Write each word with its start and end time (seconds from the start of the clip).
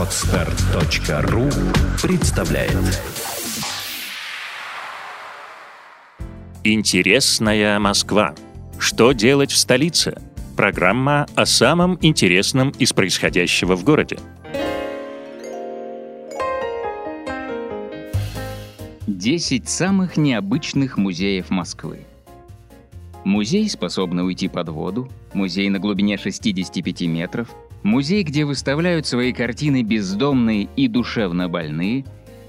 Отстар.ру 0.00 1.50
представляет 2.00 2.72
Интересная 6.64 7.78
Москва. 7.78 8.34
Что 8.78 9.12
делать 9.12 9.50
в 9.52 9.58
столице? 9.58 10.22
Программа 10.56 11.26
о 11.34 11.44
самом 11.44 11.98
интересном 12.00 12.70
из 12.70 12.94
происходящего 12.94 13.76
в 13.76 13.84
городе. 13.84 14.18
Десять 19.06 19.68
самых 19.68 20.16
необычных 20.16 20.96
музеев 20.96 21.50
Москвы. 21.50 22.06
Музей, 23.30 23.68
способный 23.70 24.26
уйти 24.26 24.48
под 24.48 24.70
воду, 24.70 25.08
музей 25.34 25.68
на 25.68 25.78
глубине 25.78 26.18
65 26.18 27.02
метров, 27.02 27.54
музей, 27.84 28.24
где 28.24 28.44
выставляют 28.44 29.06
свои 29.06 29.32
картины 29.32 29.84
бездомные 29.84 30.68
и 30.74 30.88
душевно 30.88 31.48
больные, 31.48 32.04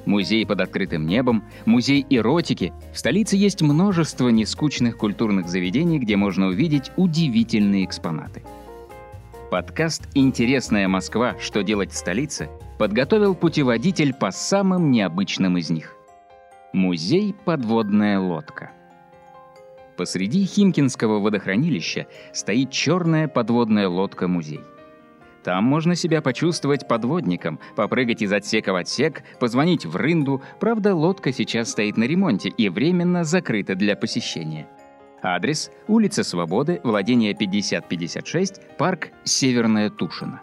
музей 0.07 0.43
под 0.43 0.59
открытым 0.59 1.05
небом, 1.05 1.43
музей 1.65 2.03
эротики. 2.09 2.73
В 2.95 2.97
столице 2.97 3.35
есть 3.35 3.61
множество 3.61 4.29
нескучных 4.29 4.97
культурных 4.97 5.49
заведений, 5.49 5.99
где 5.99 6.15
можно 6.15 6.47
увидеть 6.47 6.91
удивительные 6.97 7.85
экспонаты. 7.85 8.41
Подкаст 9.51 10.09
«Интересная 10.15 10.87
Москва. 10.87 11.35
Что 11.39 11.61
делать 11.61 11.91
в 11.91 11.95
столице» 11.95 12.49
подготовил 12.79 13.35
путеводитель 13.35 14.15
по 14.15 14.31
самым 14.31 14.89
необычным 14.89 15.59
из 15.59 15.69
них. 15.69 15.95
Музей 16.73 17.35
«Подводная 17.45 18.19
лодка». 18.19 18.71
Посреди 19.97 20.45
Химкинского 20.45 21.19
водохранилища 21.19 22.07
стоит 22.33 22.71
черная 22.71 23.27
подводная 23.27 23.87
лодка-музей. 23.87 24.61
Там 25.43 25.63
можно 25.63 25.95
себя 25.95 26.21
почувствовать 26.21 26.87
подводником, 26.87 27.59
попрыгать 27.75 28.21
из 28.21 28.31
отсека 28.31 28.73
в 28.73 28.75
отсек, 28.75 29.23
позвонить 29.39 29.85
в 29.85 29.95
рынду. 29.95 30.41
Правда, 30.59 30.93
лодка 30.93 31.33
сейчас 31.33 31.71
стоит 31.71 31.97
на 31.97 32.03
ремонте 32.03 32.49
и 32.49 32.69
временно 32.69 33.23
закрыта 33.23 33.75
для 33.75 33.95
посещения. 33.95 34.67
Адрес– 35.23 35.71
улица 35.87 36.23
Свободы, 36.23 36.79
владение 36.83 37.33
5056, 37.33 38.77
парк 38.77 39.09
Северная 39.23 39.89
Тушина. 39.89 40.41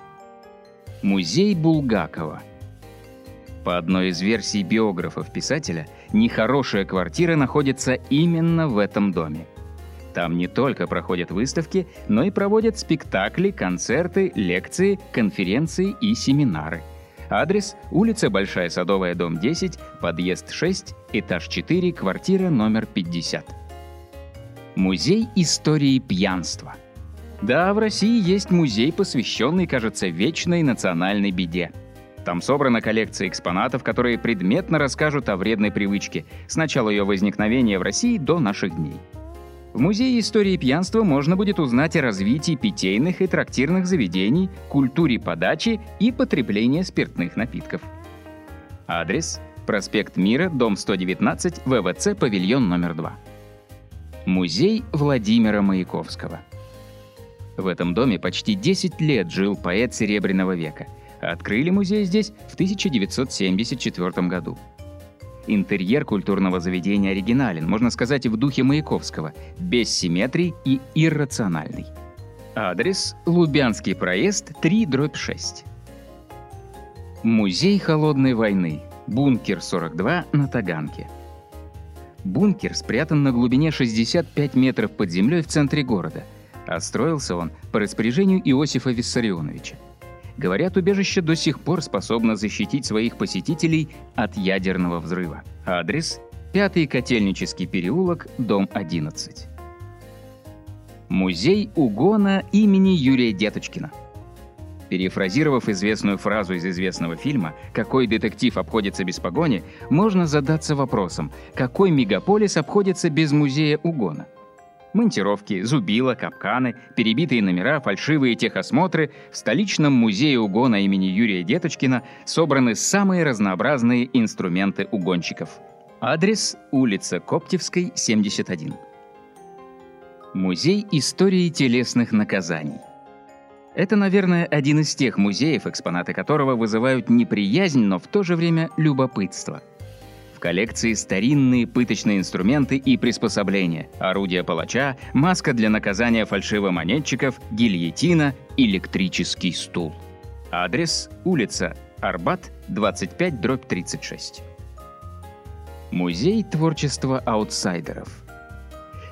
Музей 1.03 1.55
Булгакова. 1.55 2.43
По 3.65 3.77
одной 3.77 4.09
из 4.09 4.21
версий 4.21 4.63
биографов 4.63 5.33
писателя, 5.33 5.87
нехорошая 6.13 6.85
квартира 6.85 7.37
находится 7.37 7.95
именно 7.95 8.69
в 8.69 8.79
этом 8.79 9.13
доме. 9.13 9.47
Там 10.15 10.37
не 10.37 10.49
только 10.49 10.87
проходят 10.87 11.31
выставки, 11.31 11.87
но 12.09 12.25
и 12.25 12.31
проводят 12.31 12.79
спектакли, 12.79 13.51
концерты, 13.51 14.33
лекции, 14.35 14.99
конференции 15.13 15.95
и 16.01 16.15
семинары. 16.15 16.83
Адрес– 17.31 17.77
улица 17.91 18.31
Большая 18.31 18.71
Садовая, 18.71 19.15
дом 19.15 19.39
10, 19.39 19.79
подъезд 20.01 20.51
6, 20.51 20.95
этаж 21.13 21.47
4, 21.47 21.93
квартира 21.93 22.49
номер 22.49 22.87
50. 22.87 23.45
Музей 24.77 25.29
истории 25.37 25.99
пьянства. 25.99 26.75
Да, 27.43 27.73
в 27.75 27.79
России 27.79 28.21
есть 28.21 28.51
музей, 28.51 28.93
посвященный, 28.93 29.67
кажется, 29.67 30.09
вечной 30.09 30.63
национальной 30.63 31.31
беде– 31.31 31.71
там 32.29 32.43
собрана 32.43 32.83
коллекция 32.83 33.27
экспонатов, 33.27 33.83
которые 33.83 34.19
предметно 34.19 34.79
расскажут 34.79 35.31
о 35.31 35.39
вредной 35.39 35.73
привычке 35.73 36.27
с 36.47 36.57
начала 36.57 36.91
ее 36.91 37.05
возникновения 37.05 37.79
в 37.79 37.83
России 37.83 38.19
до 38.19 38.39
наших 38.39 38.77
дней. 38.77 38.99
В 39.73 39.81
Музее 39.81 40.21
истории 40.21 40.59
пьянства 40.59 41.05
можно 41.05 41.37
будет 41.37 41.59
узнать 41.59 41.97
о 41.97 42.03
развитии 42.03 42.55
питейных 42.55 43.23
и 43.23 43.27
трактирных 43.27 43.87
заведений, 43.87 44.51
культуре 44.69 45.19
подачи 45.19 45.81
и 46.01 46.13
потребления 46.13 46.85
спиртных 46.85 47.35
напитков. 47.35 47.81
Адрес– 48.87 49.41
проспект 49.67 50.19
Мира, 50.19 50.51
дом 50.51 50.77
119, 50.77 51.63
ВВЦ, 51.65 52.09
павильон 52.15 52.69
номер 52.69 52.93
2. 52.93 53.19
Музей 54.27 54.85
Владимира 54.93 55.63
Маяковского. 55.63 56.41
В 57.57 57.67
этом 57.67 57.95
доме 57.95 58.19
почти 58.19 58.53
10 58.53 59.01
лет 59.01 59.31
жил 59.33 59.57
поэт 59.57 59.95
Серебряного 59.95 60.55
века– 60.55 60.89
Открыли 61.21 61.71
музей 61.71 62.05
здесь 62.05 62.33
в 62.49 62.55
1974 62.55 64.29
году. 64.29 64.57
Интерьер 65.47 66.05
культурного 66.05 66.61
заведения 66.61 67.13
оригинален, 67.13 67.69
можно 67.69 67.91
сказать, 67.91 68.27
в 68.27 68.37
духе 68.37 68.63
Маяковского, 68.63 69.33
без 69.59 69.89
симметрии 69.89 70.55
и 70.65 70.81
иррациональный. 70.95 71.87
Адрес– 72.55 73.17
Лубянский 73.27 73.95
проезд, 73.95 74.53
3, 74.61 74.87
дробь 74.87 75.17
6. 75.17 75.65
Музей 77.23 77.79
холодной 77.79 78.35
войны. 78.35 78.83
Бункер 79.07 79.63
42 79.63 80.27
на 80.33 80.49
Таганке. 80.49 81.09
Бункер 82.25 82.75
спрятан 82.75 83.23
на 83.23 83.33
глубине 83.33 83.71
65 83.71 84.55
метров 84.55 84.91
под 84.91 85.11
землей 85.11 85.41
в 85.41 85.47
центре 85.47 85.83
города, 85.83 86.25
а 86.67 86.79
он 87.35 87.51
по 87.73 87.81
распоряжению 87.81 88.41
Иосифа 88.45 88.91
Виссарионовича. 88.91 89.77
Говорят, 90.39 90.77
убежище 90.77 91.21
до 91.21 91.35
сих 91.35 91.59
пор 91.59 91.83
способно 91.83 92.37
защитить 92.37 92.87
своих 92.87 93.17
посетителей 93.17 93.89
от 94.15 94.37
ядерного 94.37 95.01
взрыва. 95.01 95.43
Адрес– 95.67 96.21
Пятый 96.53 96.87
Котельнический 96.87 97.67
переулок, 97.67 98.29
дом 98.39 98.69
11. 98.73 99.49
Музей 101.09 101.71
угона 101.75 102.45
имени 102.53 102.91
Юрия 102.91 103.33
Деточкина. 103.33 103.91
Перефразировав 104.89 105.69
известную 105.69 106.17
фразу 106.17 106.55
из 106.55 106.65
известного 106.65 107.17
фильма 107.17 107.55
«Какой 107.75 108.07
детектив 108.07 108.57
обходится 108.57 109.05
без 109.05 109.19
погони?», 109.19 109.63
можно 109.91 110.27
задаться 110.27 110.75
вопросом, 110.75 111.33
какой 111.55 111.91
мегаполис 111.91 112.57
обходится 112.57 113.11
без 113.11 113.33
музея 113.33 113.79
угона– 113.83 114.27
Монтировки, 114.95 115.63
зубила, 115.63 116.15
капканы, 116.15 116.75
перебитые 116.97 117.43
номера, 117.43 117.81
фальшивые 117.81 118.35
техосмотры 118.35 119.11
в 119.31 119.37
столичном 119.37 119.93
музее 119.93 120.41
угона 120.41 120.83
имени 120.85 121.07
Юрия 121.07 121.43
Деточкина 121.45 122.03
собраны 122.25 122.75
самые 122.75 123.25
разнообразные 123.25 124.09
инструменты 124.13 124.89
угонщиков. 124.91 125.51
Адрес– 126.01 126.57
улица 126.71 127.21
Коптевской, 127.21 127.93
71. 127.95 128.75
Музей 130.33 130.87
истории 130.93 131.49
телесных 131.51 132.13
наказаний. 132.13 132.79
Это, 133.75 133.95
наверное, 133.97 134.47
один 134.47 134.81
из 134.81 134.95
тех 134.95 135.19
музеев, 135.19 135.67
экспонаты 135.67 136.15
которого 136.15 136.57
вызывают 136.57 137.11
неприязнь, 137.11 137.83
но 137.83 137.99
в 137.99 138.07
то 138.07 138.23
же 138.23 138.37
время 138.37 138.71
любопытство– 138.77 139.63
в 140.39 140.41
коллекции 140.41 140.93
старинные 140.95 141.67
пыточные 141.67 142.19
инструменты 142.19 142.77
и 142.77 142.97
приспособления, 142.97 143.89
орудия 143.99 144.45
палача, 144.45 144.97
маска 145.13 145.53
для 145.53 145.69
наказания 145.69 146.25
фальшивомонетчиков, 146.27 147.41
гильотина, 147.51 148.37
электрический 148.57 149.51
стул. 149.51 149.93
Адрес– 150.53 151.11
улица 151.25 151.77
Арбат, 152.01 152.53
25, 152.69 153.41
дробь 153.41 153.67
36. 153.67 154.43
Музей 155.91 156.45
творчества 156.45 157.19
аутсайдеров. 157.27 158.25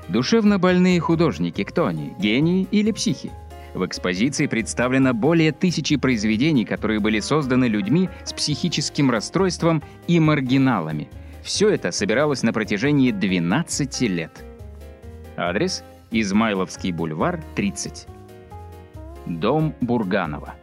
Душевно 0.06 0.60
больные 0.60 1.00
художники, 1.00 1.64
кто 1.64 1.87
они, 1.87 2.14
гении 2.20 2.69
или 2.70 2.93
психи? 2.93 3.32
В 3.76 3.84
экспозиции 3.84 4.47
представлено 4.47 5.12
более 5.12 5.53
тысячи 5.53 5.97
произведений, 5.97 6.64
которые 6.64 6.98
были 6.98 7.20
созданы 7.20 7.66
людьми 7.66 8.09
с 8.25 8.32
психическим 8.32 9.10
расстройством 9.10 9.82
и 10.06 10.19
маргиналами. 10.19 11.10
Все 11.42 11.69
это 11.69 11.91
собиралось 11.92 12.42
на 12.42 12.54
протяжении 12.54 13.10
12 13.10 14.00
лет. 14.09 14.32
Адрес– 15.37 15.84
Измайловский 16.10 16.91
бульвар, 16.91 17.44
30. 17.54 18.06
Дом 19.26 19.75
Бурганова. 19.82 20.54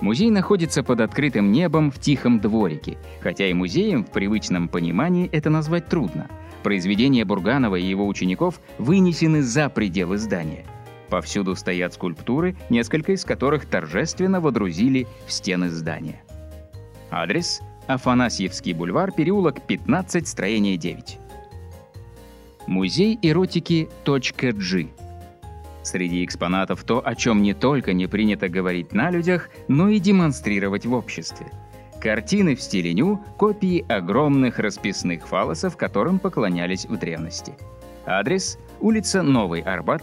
Музей 0.00 0.30
находится 0.30 0.82
под 0.82 1.00
открытым 1.00 1.52
небом 1.52 1.92
в 1.92 2.00
тихом 2.00 2.40
дворике, 2.40 2.98
хотя 3.20 3.46
и 3.46 3.52
музеем 3.52 4.04
в 4.04 4.10
привычном 4.10 4.66
понимании 4.66 5.28
это 5.30 5.48
назвать 5.48 5.86
трудно. 5.86 6.28
Произведения 6.64 7.24
Бурганова 7.24 7.76
и 7.76 7.84
его 7.84 8.04
учеников 8.04 8.60
вынесены 8.78 9.42
за 9.42 9.68
пределы 9.68 10.18
здания. 10.18 10.64
Повсюду 11.12 11.54
стоят 11.56 11.92
скульптуры, 11.92 12.56
несколько 12.70 13.12
из 13.12 13.26
которых 13.26 13.66
торжественно 13.66 14.40
водрузили 14.40 15.06
в 15.26 15.32
стены 15.32 15.68
здания. 15.68 16.22
Адрес– 17.10 17.60
Афанасьевский 17.86 18.72
бульвар, 18.72 19.12
переулок 19.12 19.60
15, 19.60 20.26
строение 20.26 20.78
9. 20.78 21.18
Музей 22.66 23.18
эротики 23.20 23.90
.g. 24.06 24.88
Среди 25.82 26.24
экспонатов 26.24 26.82
то, 26.82 27.06
о 27.06 27.14
чем 27.14 27.42
не 27.42 27.52
только 27.52 27.92
не 27.92 28.06
принято 28.06 28.48
говорить 28.48 28.94
на 28.94 29.10
людях, 29.10 29.50
но 29.68 29.90
и 29.90 29.98
демонстрировать 29.98 30.86
в 30.86 30.94
обществе. 30.94 31.48
Картины 32.00 32.56
в 32.56 32.62
стиле 32.62 32.94
ню– 32.94 33.22
копии 33.36 33.84
огромных 33.86 34.58
расписных 34.58 35.28
фалосов, 35.28 35.76
которым 35.76 36.18
поклонялись 36.18 36.86
в 36.86 36.96
древности. 36.96 37.52
Адрес– 38.06 38.58
улица 38.80 39.20
Новый 39.20 39.60
Арбат, 39.60 40.02